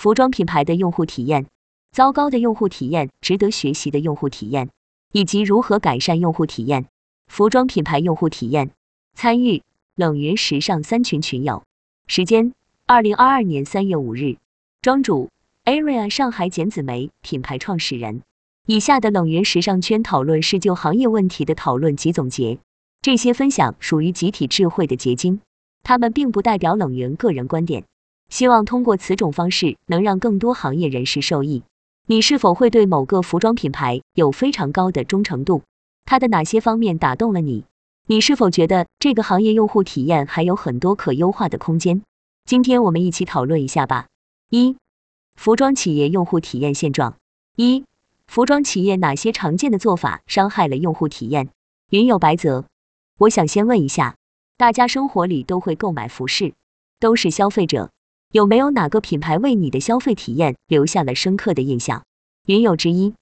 [0.00, 1.44] 服装品牌的用户体验，
[1.92, 4.70] 糟糕的用户体验，值得学习的用户体验，
[5.12, 6.86] 以及如何改善用户体验。
[7.26, 8.70] 服装品牌用户体验，
[9.14, 9.62] 参与
[9.96, 11.64] 冷云时尚三群群友，
[12.06, 12.54] 时间
[12.86, 14.38] 二零二二年三月五日，
[14.80, 15.28] 庄主
[15.66, 18.22] Area 上海简子梅品牌创始人。
[18.66, 22.58] 以下的冷云时尚圈讨论是就行业问题的讨论及总结，
[23.02, 25.42] 这些分享属于集体智慧的结晶，
[25.82, 27.84] 他们并不代表冷云个人观点。
[28.30, 31.62] 希望通过此种方式能让更多行业人士受益。
[32.06, 35.62] 你是否会对某个服装品牌有非常高的忠诚度？
[36.04, 37.64] 它的哪些方面打动了你？
[38.06, 42.02] 你是否觉得这个行业用户体验还有很多可优化的空间？
[42.44, 44.06] 今天我们一起讨论一下吧。
[44.48, 44.76] 一、
[45.36, 47.14] 服装企业用户体验现状。
[47.54, 47.84] 一
[48.26, 51.50] 服装企业哪些常见的做法伤害了用户体验？
[51.90, 52.64] 云有白泽，
[53.18, 54.16] 我想先问一下，
[54.56, 56.54] 大家生活里都会购买服饰，
[56.98, 57.90] 都是消费者，
[58.32, 62.04] 有没有哪个品牌为你的消费体验留下了深刻的印象？
[62.46, 63.14] 云有之一，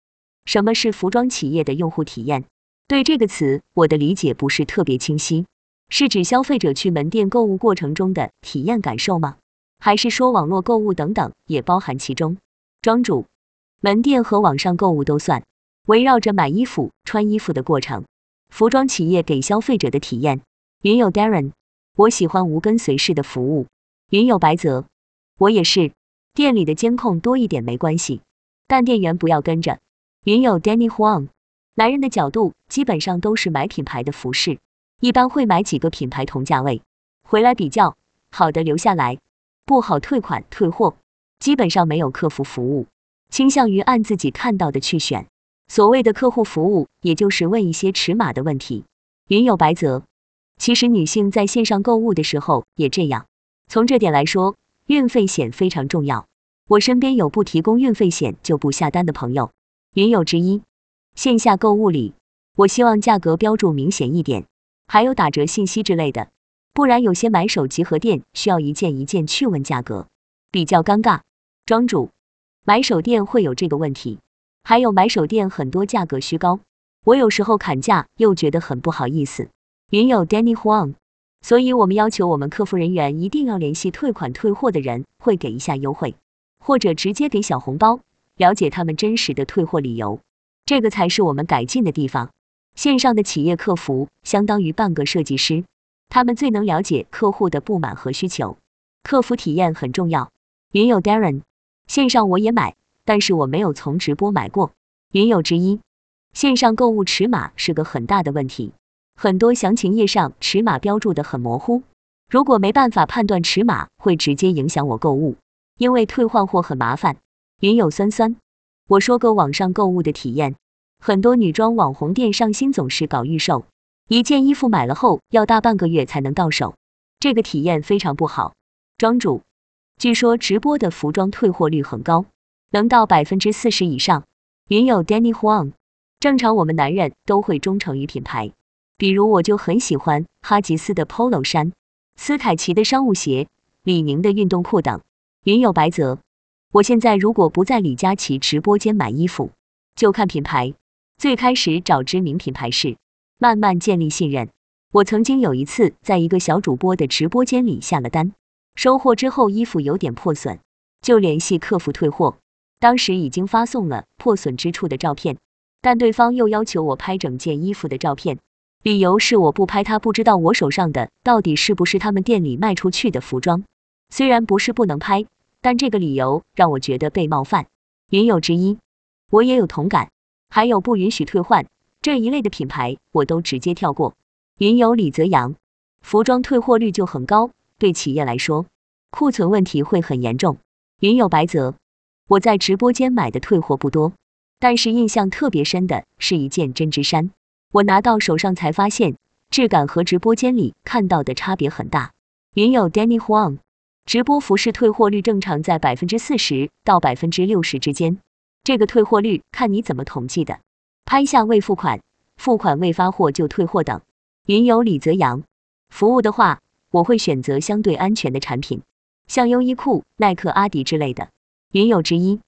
[0.44, 2.44] 什么是服装企业的用户体验？
[2.86, 5.46] 对这个词，我的理解不是特别清晰，
[5.88, 9.38] 是指消费者去门店购物过程中的体验感受吗？
[9.78, 12.36] 还是说网络购物等等也包含其中？
[12.82, 13.24] 庄主。
[13.80, 15.42] 门店和网上购物都算，
[15.86, 18.04] 围绕着买衣服、穿衣服的过程，
[18.50, 20.42] 服装企业给消费者的体验。
[20.82, 21.52] 云友 Darren，
[21.96, 23.66] 我喜欢无跟随式的服务。
[24.10, 24.86] 云友白泽，
[25.38, 25.92] 我也是，
[26.34, 28.22] 店里的监控多一点没关系，
[28.66, 29.78] 但店员不要跟着。
[30.24, 31.28] 云友 Danny Huang，
[31.74, 34.58] 男人的角度基本上都是买品牌的服饰，
[34.98, 36.82] 一般会买几个品牌同价位，
[37.22, 37.96] 回来比较，
[38.32, 39.20] 好的留下来，
[39.64, 40.96] 不好退款退货，
[41.38, 42.88] 基本上没有客服服务。
[43.30, 45.28] 倾向于按自己看到的去选，
[45.68, 48.84] 所谓的客户服务，也就是问一些尺码的问题。
[49.28, 50.02] 云有白泽，
[50.56, 53.26] 其实女性在线上购物的时候也这样。
[53.68, 54.56] 从这点来说，
[54.88, 56.26] 运费险非常重要。
[56.66, 59.50] 我身边有不提供运费险就不下单的朋友。
[59.92, 60.62] 云友之一，
[61.14, 62.14] 线下购物里，
[62.56, 64.46] 我希望价格标注明显一点，
[64.86, 66.30] 还有打折信息之类的，
[66.72, 70.06] 不然有些买手集合店需要一件一件去问价格，
[70.50, 71.20] 比较尴尬。
[71.66, 72.08] 庄主。
[72.64, 74.20] 买手店会有这个问题，
[74.62, 76.60] 还有买手店很多价格虚高，
[77.04, 79.50] 我有时候砍价又觉得很不好意思。
[79.90, 80.94] 云友 Danny Huang，
[81.40, 86.14] 所以我们要求我们客服人员一定要联系退款退货的人，会给一下优惠，
[86.58, 88.00] 或者直接给小红包，
[88.36, 90.20] 了解他们真实的退货理由，
[90.66, 92.30] 这个才是我们改进的地方。
[92.74, 95.64] 线上的企业客服相当于半个设计师，
[96.08, 98.56] 他们最能了解客户的不满和需求，
[99.02, 100.30] 客服体验很重要。
[100.72, 101.42] 云友 Darren。
[101.86, 102.76] 线上我也买，
[103.06, 104.72] 但是我没有从直播买过。
[105.12, 105.80] 云友之一，
[106.34, 108.74] 线上购物尺码是个很大的问题，
[109.20, 111.82] 很多详情页上尺码标注的很模糊，
[112.30, 115.34] 如果没办法判断尺码，会直接影响我购物，
[115.76, 117.16] 因为退换货很麻烦。
[117.58, 118.36] 云友酸酸，
[118.86, 120.54] 我说个网上购物的体验，
[121.00, 123.64] 很多女装网红店上新总是搞预售，
[124.06, 126.76] 一件衣服买了后要大半个月才能到手，
[127.18, 128.54] 这个体验非常不好。
[128.98, 129.42] 庄主。
[129.96, 132.26] 据说直播的服装退货率很高，
[132.70, 134.22] 能到百分之四十以上。
[134.68, 135.72] 云友 Danny Huang，
[136.20, 138.52] 正常我们男人都会忠诚于品牌，
[138.98, 141.72] 比如我就很喜欢哈吉斯的 Polo 衫、
[142.16, 143.46] 斯凯奇的商务鞋、
[143.84, 145.00] 李宁的运动裤等。
[145.44, 146.18] 云友白泽，
[146.72, 149.52] 我现在如果不在李佳琦直播间买衣服，
[149.94, 150.74] 就看品牌。
[151.16, 152.96] 最开始找知名品牌是，
[153.38, 154.48] 慢慢建立信任。
[154.90, 158.32] 我曾经有一次在一个小主播的直播间里下了单。
[158.74, 160.58] 收货之后衣服有点破损，
[161.00, 162.36] 就联系客服退货。
[162.80, 165.38] 当时已经发送了破损之处的照片，
[165.80, 168.38] 但对方又要求我拍整件衣服的照片，
[168.82, 173.64] 理由是我不拍他不知道我手上的到底是不是他们店里卖出去的服装。
[174.08, 175.26] 虽然不是不能拍，
[175.60, 177.66] 但这个理由让我觉得被冒犯。
[178.10, 178.78] 云友之一，
[179.30, 180.10] 我也有同感。
[180.48, 181.66] 还有不允许退换
[182.00, 184.14] 这一类的品牌，我都直接跳过。
[184.58, 185.56] 云友李泽阳，
[186.00, 187.50] 服装退货率就很高。
[187.78, 188.64] 对企业来说，
[189.10, 190.56] 库存问题会很严重。
[191.00, 191.74] 云有白泽，
[192.28, 194.14] 我在直播间买的退货不多，
[194.58, 197.30] 但是印象特别深的是一件针织衫，
[197.72, 199.16] 我拿到手上才发现
[199.50, 202.12] 质感和直播间里看到的差别很大。
[202.54, 203.58] 云友 Danny Huang，
[204.06, 208.18] 直播服饰退货率正常在百分之四十到百分之六十之间，
[208.64, 210.60] 这个退货率看你怎么统计的，
[211.04, 212.00] 拍下未付款、
[212.36, 214.00] 付款未发货就退货等。
[214.46, 215.42] 云有李泽阳，
[215.88, 216.60] 服务的话。
[216.90, 218.80] 我会选择相对安全的产品，
[219.26, 221.28] 像优衣库、耐克、阿迪之类的。
[221.70, 222.40] 云友之一，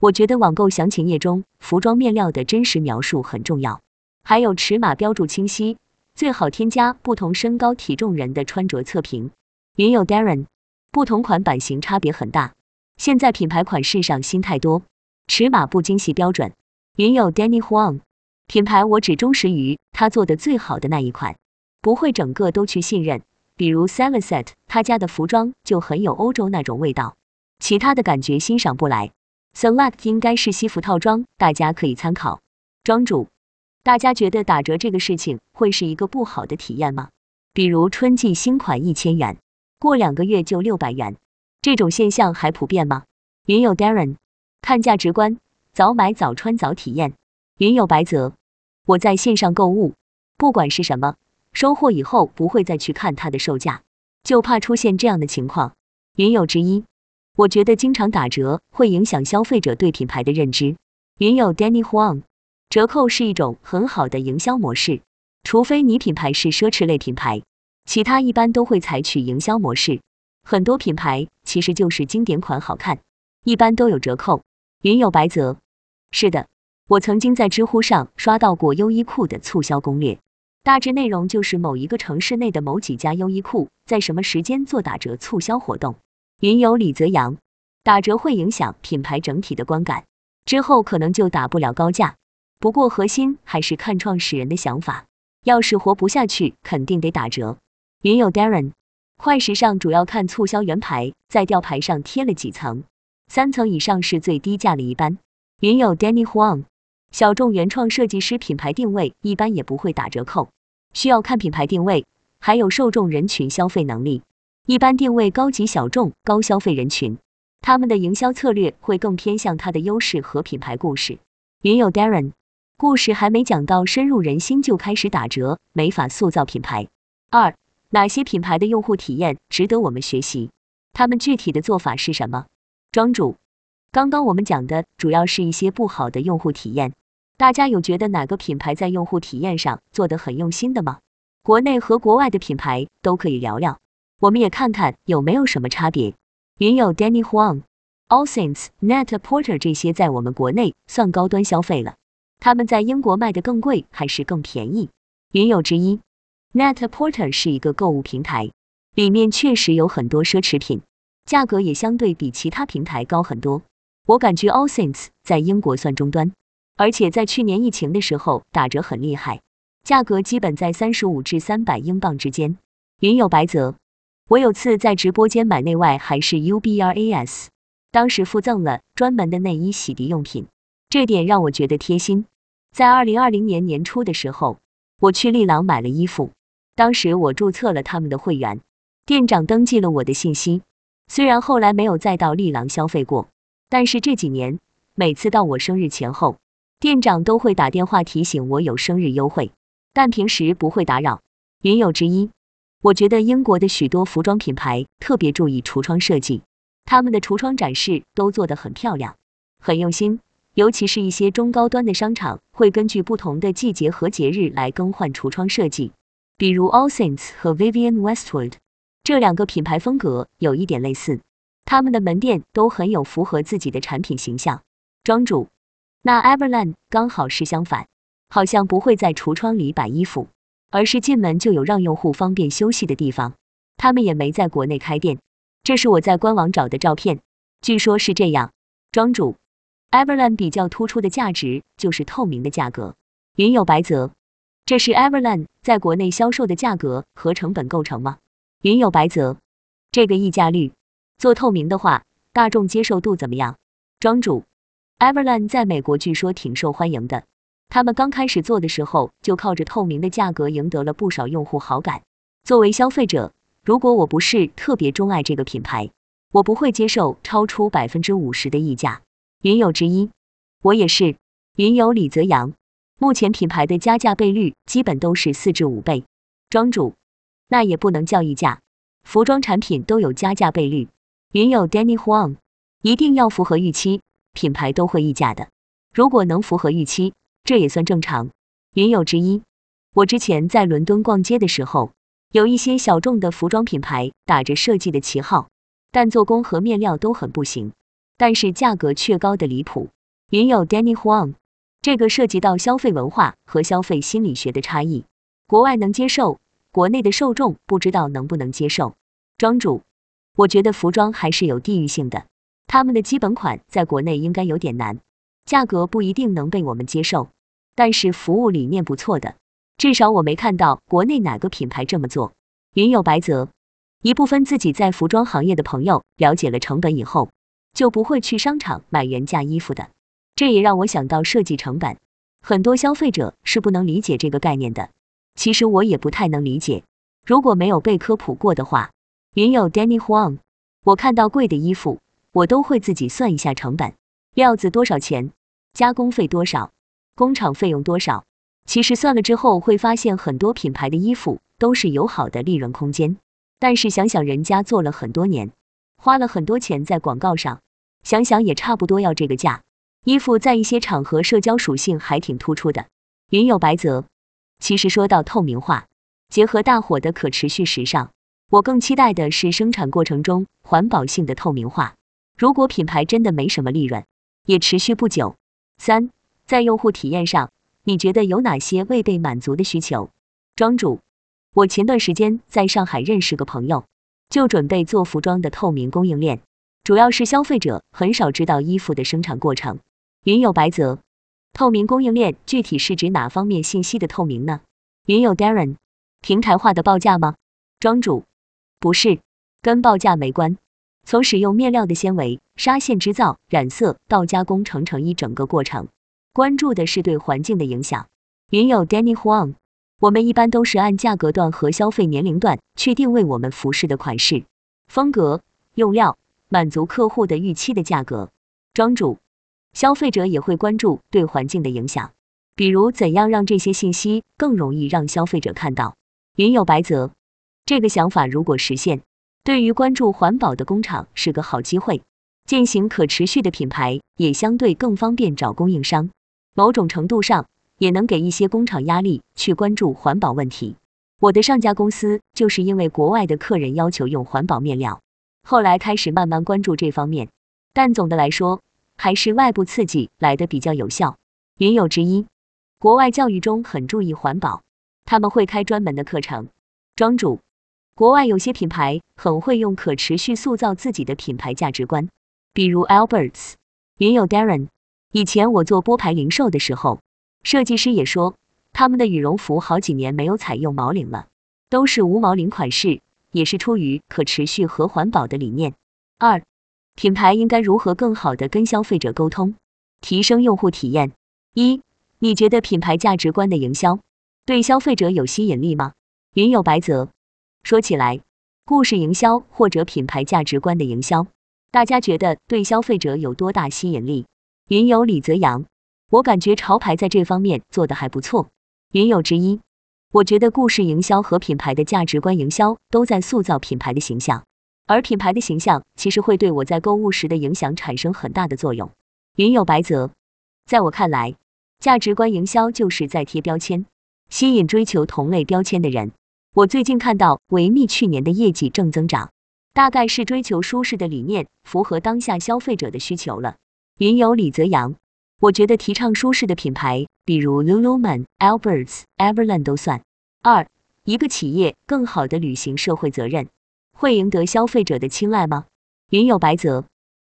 [0.00, 3.80] 我觉得网购详情页中服装面料的真实描述很重要，
[4.28, 5.78] 还有尺码标注清晰，
[6.16, 9.30] 最好添加不同身高体重人的穿着测评。
[9.76, 10.46] 云友 Darren，
[10.90, 12.52] 不同款版型差别很大，
[12.96, 14.82] 现在品牌款式上新太多，
[15.28, 16.52] 尺码不精细标准。
[16.96, 18.00] 云友 Danny Huang，
[18.48, 21.36] 品牌我只忠实于他做的最好的那一款，
[21.80, 23.22] 不会整个都去信任。
[23.54, 27.14] 比如 s e v e n s e t 他家的服装就很有欧洲那种味道，
[27.60, 29.12] 其他的感觉欣赏不来。
[29.56, 32.40] Select 应该是西服套装，大家可以参考。
[32.82, 33.28] 庄主，
[33.86, 37.10] 大家觉得打折这个事情会是一个不好的体验吗？
[37.52, 39.38] 比如春季新款一千元，
[39.78, 41.14] 过两个月就六百元，
[41.62, 43.04] 这种现象还普遍吗？
[43.44, 44.16] 云友 Darren，
[44.60, 45.38] 看价直观，
[45.72, 47.12] 早买早穿早体验。
[47.58, 48.32] 云友白泽，
[48.86, 49.94] 我在线上购物，
[50.36, 51.14] 不管是什么，
[51.52, 53.82] 收货以后不会再去看它的售价，
[54.24, 55.76] 就怕出现这样的情况。
[56.16, 56.82] 云友之一。
[57.36, 60.74] 我觉得经常打折会影响消费者对品牌的认知。
[61.18, 62.22] 云友 Danny Huang，
[62.76, 65.00] 折扣是一种很好的营销模式，
[65.44, 67.40] 除非你品牌是奢侈类品牌，
[67.86, 70.02] 其他一般都会采取营销模式。
[70.42, 72.98] 很多品牌其实就是经典款好看，
[73.44, 74.42] 一般都有折扣。
[74.82, 75.56] 云有白泽，
[76.10, 76.48] 是的，
[76.86, 80.18] 我曾经在知乎上刷到过优衣库的促销攻略，
[80.62, 85.96] 大致内容就是某一个城市内的某几家优衣库在什么时间做打折促销活动。
[86.40, 87.38] 云有李泽阳，
[87.82, 90.04] 打折会影响品牌整体的观感，
[90.44, 92.16] 之后可能就打不了高价。
[92.66, 95.04] 不过核心还是看创始人的想法，
[95.44, 97.58] 要是活不下去，肯定得打折。
[98.02, 98.72] 云友 Darren，
[99.16, 102.82] 快时尚主要看促销原牌，在吊牌上贴了几层，
[103.28, 105.16] 三层以上是最低价的一般。
[105.60, 106.64] 云友 Danny Huang，
[107.12, 110.48] 小众原创设计师品牌定位一般也不会打折扣，
[110.92, 112.04] 需要看品牌定位，
[112.40, 114.22] 还有受众人群消费能力。
[114.66, 117.16] 一般定位高级小众高消费人群，
[117.60, 121.20] 他们的营销策略会更偏向它的优势和品牌故事。
[121.62, 122.32] 云友 Darren，
[122.78, 126.88] 故事还没讲到深入人心就开始打折，没法塑造品牌。
[127.30, 127.54] 二，
[127.88, 130.50] 哪些品牌的用户体验值得我们学习？
[130.92, 132.44] 他们具体的做法是什么？
[132.92, 133.36] 庄主，
[133.92, 136.92] 刚刚我们讲的主要是一些不好的用户体验，
[137.38, 140.98] 大家有觉得哪个品牌在用户体验上做得很用心的吗？
[141.42, 143.78] 国内和国外的品牌都可以聊聊。
[144.20, 146.12] 我们也看看有没有什么差别。
[146.58, 147.62] 云友 Danny Huang、
[148.08, 151.94] All Saints、Net Porter 这些在我们国内算高端消费了，
[152.38, 154.90] 他们在英国卖的更贵还是更便宜？
[155.32, 156.00] 云友之一
[156.52, 158.50] ，Net Porter 是一个购物平台，
[158.94, 160.82] 里面确实有很多奢侈品，
[161.24, 163.62] 价格也相对比其他平台高很多。
[164.06, 166.32] 我感觉 All Saints 在英国算中端，
[166.76, 169.40] 而且在去年疫情的时候打折很厉害，
[169.82, 172.56] 价格基本在三十五至三百英镑之间。
[173.00, 173.74] 云友白泽。
[174.28, 177.46] 我有次在直播间买内外还是 UBRAS，
[177.92, 180.48] 当时附赠了专门的内衣洗涤用品，
[180.88, 182.26] 这点让我觉得贴心。
[182.72, 184.58] 在二零二零年年初的时候，
[185.00, 186.30] 我去利郎买了衣服，
[186.74, 188.60] 当时我注册了他们的会员，
[189.04, 190.62] 店长登记了我的信息。
[191.08, 193.28] 虽然后来没有再到利郎消费过，
[193.68, 194.58] 但是这几年
[194.94, 196.36] 每次到我生日前后，
[196.80, 199.52] 店长都会打电话提醒我有生日优惠，
[199.92, 201.20] 但平时不会打扰。
[201.62, 202.30] 云友之一。
[202.82, 206.42] 我觉得英国的许多服装品牌特别注意橱窗设计，
[206.84, 209.16] 他们的橱窗展示都做得很漂亮，
[209.58, 210.20] 很用心。
[210.56, 215.92] 尤其是一些中高端的商场，会根据不同的季节和节日来更换橱窗设计。
[216.38, 218.54] 比如 All Saints 和 Vivienne Westwood
[219.04, 221.20] 这两个品牌风格有一点类似，
[221.66, 224.62] 他们的门店都很有符合自己的产品形象。
[225.04, 225.48] 庄主，
[226.00, 227.86] 那 Everland 刚好是相反，
[228.30, 230.28] 好像不会在橱窗里摆衣服。
[230.70, 233.34] 而是进门就有让用户方便休息的地方，
[233.76, 235.18] 他们也没在国内开店，
[235.62, 237.20] 这是我在官网找的照片，
[237.60, 238.52] 据说是这样。
[238.90, 239.36] 庄主
[239.90, 242.94] ，Everland 比较突出的价值就是透明的价格。
[243.36, 244.12] 云友白泽，
[244.64, 248.18] 这是 Everland 在国内销售的价格和成本构成吗？
[248.62, 249.36] 云友白泽，
[249.92, 250.72] 这个溢价率
[251.18, 253.56] 做透明的话，大众接受度怎么样？
[254.00, 254.44] 庄主
[254.98, 257.24] ，Everland 在美国据说挺受欢迎的。
[257.68, 262.02] 他们刚开始做的时候，就靠着透明的价格赢得了不少用户好感。
[262.44, 263.32] 作为消费者，
[263.64, 265.90] 如果我不是特别钟爱这个品牌，
[266.32, 269.02] 我不会接受超出百分之五十的溢价。
[269.42, 270.10] 云友之一，
[270.62, 271.16] 我也是。
[271.56, 272.52] 云友李泽阳，
[272.98, 276.04] 目前品牌的加价倍率基本都是四至五倍。
[276.50, 276.94] 庄主，
[277.48, 278.60] 那也不能叫溢价，
[279.04, 280.88] 服装产品都有加价倍率。
[281.32, 282.36] 云友 Danny Huang，
[282.82, 284.00] 一定要符合预期，
[284.32, 285.48] 品牌都会溢价的。
[285.94, 287.12] 如果能符合预期。
[287.44, 288.30] 这也算正常。
[288.74, 289.40] 云友之一，
[289.94, 291.92] 我之前在伦敦逛街的时候，
[292.32, 295.48] 有一些小众的服装品牌打着设计的旗号，
[295.92, 297.72] 但做工和面料都很不行，
[298.16, 299.88] 但是价格却高的离谱。
[300.30, 301.34] 云友 Danny Huang，
[301.82, 305.04] 这个涉及到消费文化和消费心理学的差异，
[305.46, 306.38] 国外能接受，
[306.72, 308.94] 国内的受众不知道能不能接受。
[309.38, 309.82] 庄主，
[310.34, 312.26] 我觉得服装还是有地域性的，
[312.66, 314.98] 他们的基本款在国内应该有点难，
[315.44, 317.28] 价格不一定能被我们接受，
[317.74, 319.36] 但是服务理念不错的，
[319.76, 322.32] 至少我没看到国内哪个品牌这么做。
[322.74, 323.48] 云有白泽，
[324.02, 327.30] 一部分自己在服装行业的朋友了解了成本以后，
[327.76, 329.90] 就不会去商场买原价衣服的，
[330.34, 331.98] 这也让我想到设计成本，
[332.40, 334.88] 很多消费者是不能理解这个概念的。
[335.34, 336.84] 其实我也不太能理解，
[337.26, 338.90] 如果没有被科普过的话。
[339.34, 340.38] 云友 Danny Huang，
[340.84, 341.98] 我看到贵的衣服，
[342.32, 343.92] 我都会自己算一下成本，
[344.32, 345.30] 料子多少钱，
[345.74, 346.72] 加工费多少，
[347.14, 348.24] 工厂费用多少。
[348.64, 353.18] 其实算了之后会发现，很多品牌的衣服都是有好的利润空间。
[353.58, 355.50] 但是想想人家做了很多年，
[355.98, 357.60] 花了很多钱在广告上，
[358.06, 359.62] 想想也差不多要这个价。
[360.04, 362.86] 衣服在一些场合社交属性还挺突出的。
[363.30, 364.04] 云有白泽，
[364.60, 365.86] 其实说到透明化，
[366.28, 368.10] 结合大火的可持续时尚。
[368.48, 371.96] 我更期待的是生产过程中环保性的透明化。
[372.38, 374.04] 如果品牌真的没什么利润，
[374.44, 375.34] 也持续不久。
[375.76, 376.10] 三，
[376.46, 377.50] 在用户体验上，
[377.82, 380.10] 你觉得有哪些未被满足的需求？
[380.54, 381.00] 庄主，
[381.54, 383.84] 我前段时间在上海认识个朋友，
[384.30, 386.40] 就准备做服装的透明供应链，
[386.86, 389.80] 主要是消费者很少知道衣服的生产过程。
[390.22, 391.00] 云有白泽，
[391.52, 394.60] 透明供应链具体是指哪方面信息的透明呢？
[395.06, 395.74] 云有 Darren，
[396.20, 397.34] 平台化的报价吗？
[397.80, 398.22] 庄主。
[398.78, 399.18] 不是，
[399.62, 400.58] 跟报价没关。
[401.04, 405.88] 从使用面料的纤维、纱线织造、染色到加工成成衣整个过程，
[406.32, 408.06] 关注的是对环境的影响。
[408.50, 409.54] 云有 Danny Huang，
[409.98, 414.44] 我们一般都是按价格段和消费年龄段去定位我们服饰的款式、
[414.86, 415.42] 风格、
[415.74, 416.16] 用料，
[416.48, 418.30] 满足客户的预期的价格。
[418.74, 419.18] 庄主，
[419.72, 422.12] 消费者也会关注对环境的影响，
[422.54, 425.96] 比如怎样让这些信息更容易让消费者看到。
[426.36, 427.10] 云有白泽。
[427.64, 429.00] 这个想法如果实现，
[429.42, 432.02] 对于关注环保的工厂是个好机会。
[432.46, 436.10] 进行可持续的品牌也相对更方便找供应商，
[436.54, 437.46] 某种程度上
[437.78, 440.76] 也能给一些工厂压力去关注环保问题。
[441.18, 445.00] 我的上家公司就是因为国外的客人要求用环保面料，
[445.48, 447.28] 后来开始慢慢关注这方面。
[447.72, 448.62] 但总的来说，
[448.96, 451.18] 还是外部刺激来的比较有效。
[451.58, 452.26] 云友之一，
[452.80, 454.62] 国外教育中很注意环保，
[455.04, 456.48] 他们会开专门的课程。
[456.96, 457.38] 庄主。
[457.94, 462.08] 国外有些品牌很会用可持续塑造自己的品牌价值观，
[462.52, 463.52] 比如 Alberts。
[463.98, 464.66] 云友 Darren，
[465.12, 466.98] 以前我做波牌零售的时候，
[467.44, 468.34] 设计师也说
[468.72, 471.28] 他们的羽绒服好几年没有采用毛领了，
[471.70, 473.00] 都是无毛领款式，
[473.36, 475.74] 也是出于可持续和环保的理念。
[476.18, 476.42] 二，
[476.94, 479.56] 品牌应该如何更好的跟消费者沟通，
[480.00, 481.12] 提升用户体验？
[481.52, 481.82] 一，
[482.18, 483.98] 你觉得品牌价值观的营销
[484.46, 485.92] 对消费者有吸引力吗？
[486.32, 487.10] 云友白泽。
[487.62, 488.20] 说起来，
[488.64, 491.26] 故事营销或者品牌价值观的营销，
[491.70, 494.24] 大家觉得对消费者有多大吸引力？
[494.68, 495.66] 云友李泽阳，
[496.10, 498.48] 我感觉潮牌在这方面做的还不错。
[498.92, 499.60] 云友之一，
[500.12, 504.44] 我觉得故事营销和品牌的价值观营销都在塑造品牌的形象，
[504.86, 508.90] 而品牌的形象其实会对我在购物时的影响产生很大的作用。
[509.36, 510.12] 云友白泽，
[510.64, 511.34] 在我看来，
[511.80, 513.84] 价值观营销就是在贴标签，
[514.30, 516.12] 吸引追求同类标签的人。
[516.54, 519.30] 我最近看到维密去年的业绩正增长，
[519.74, 523.56] 大概是追求舒适的理念符合当下消费者的需求了。
[523.98, 524.94] 云友李泽阳，
[525.38, 530.00] 我觉得提倡舒适的品牌，比如 Lululemon、Alberts、Everlane 都算。
[530.42, 530.66] 二，
[531.04, 533.48] 一个企业更好的履行社会责任，
[533.92, 535.66] 会赢得消费者的青睐吗？
[536.08, 536.86] 云有白泽，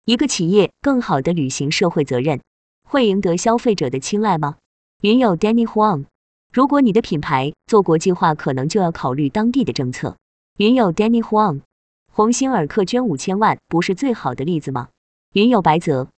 [0.03, 2.41] 一个企业更好的履行社会责任，
[2.85, 4.57] 会赢得消费者的青睐吗？
[5.01, 6.05] 云有 Danny Huang。
[6.51, 10.17] 如果你的品牌做国际化，可能就要考虑当地的政策。
[10.57, 11.61] 云有 Danny Huang，
[12.11, 14.89] 鸿星尔克捐五千万，不是最好的例子吗？
[15.31, 16.09] 云有白泽，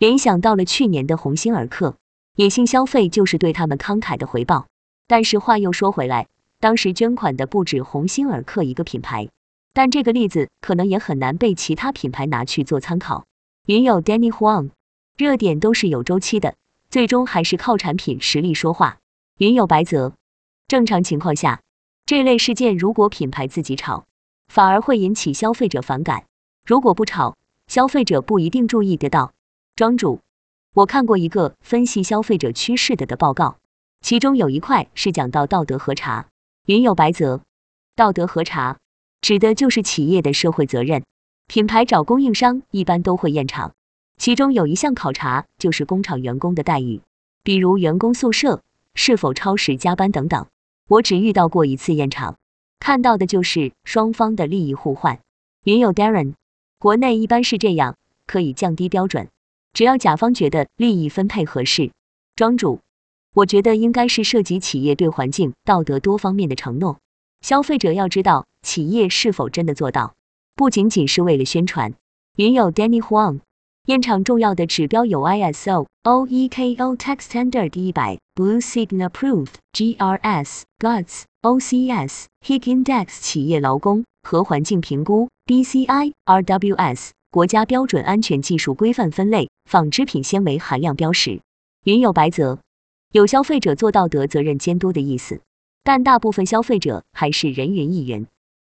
[0.00, 1.98] 联想到了去年的鸿星尔克，
[2.34, 4.66] 野性消费就是对他们慷慨的回报。
[5.06, 6.26] 但是话又说回来，
[6.58, 9.28] 当时捐款的不止鸿星尔克一个品牌，
[9.74, 13.26] 但这个例子可能也很难被其他品牌拿去做参考。
[13.66, 14.70] 云友 Danny Huang，
[15.18, 16.54] 热点都是有周期的，
[16.88, 18.96] 最终还是靠产品实力说话。
[19.36, 20.14] 云有白泽，
[20.66, 21.60] 正常情况下，
[22.06, 24.06] 这类事件如果品牌自己炒，
[24.48, 26.20] 反而会引起消费者反感；
[26.64, 29.34] 如果不炒，消费者不一定注意得到。
[29.80, 30.20] 庄主，
[30.74, 33.56] 我看过一个分析消费者趋势的的报告，
[34.02, 36.26] 其中有一块是讲到道德核查。
[36.66, 37.40] 云有白泽，
[37.96, 38.76] 道德核查
[39.22, 41.04] 指的就是企业的社会责任，
[41.46, 43.72] 品牌找供应商一般都会验厂，
[44.18, 47.00] 其中有一项考察就是工厂员工的待遇，
[47.42, 48.60] 比如员工宿舍。
[48.94, 50.46] 是否超时加班等等，
[50.88, 52.36] 我只遇到过一次验厂，
[52.80, 55.20] 看到的就是双方的利益互换。
[55.64, 56.34] 云友 Darren，
[56.78, 57.96] 国内一般是这样，
[58.26, 59.28] 可以降低标准，
[59.72, 61.90] 只要甲方觉得利益分配合适。
[62.36, 62.80] 庄主，
[63.34, 66.98] 我觉得应该是涉及企业对环境、道德多方面的承诺。
[67.40, 70.14] 消费者要知道企业是否真的做到，
[70.54, 71.94] 不仅仅是为了宣传。
[72.36, 73.40] 云友 Danny Huang。
[73.86, 91.40] 验厂重要的指标有 ISO、OEKO Tech Standard 一百、Blue Signal Approved、GRS、Guts、OCS、HIG Index 企业劳工和环境评估、BCI、RWS 国家标准安全技术规范分类、纺织品纤维含量标识。
[91.84, 92.58] 云有白泽，
[93.12, 95.40] 有消费者做道德责任监督的意思，
[95.84, 98.26] 但大部分消费者还是人云亦云。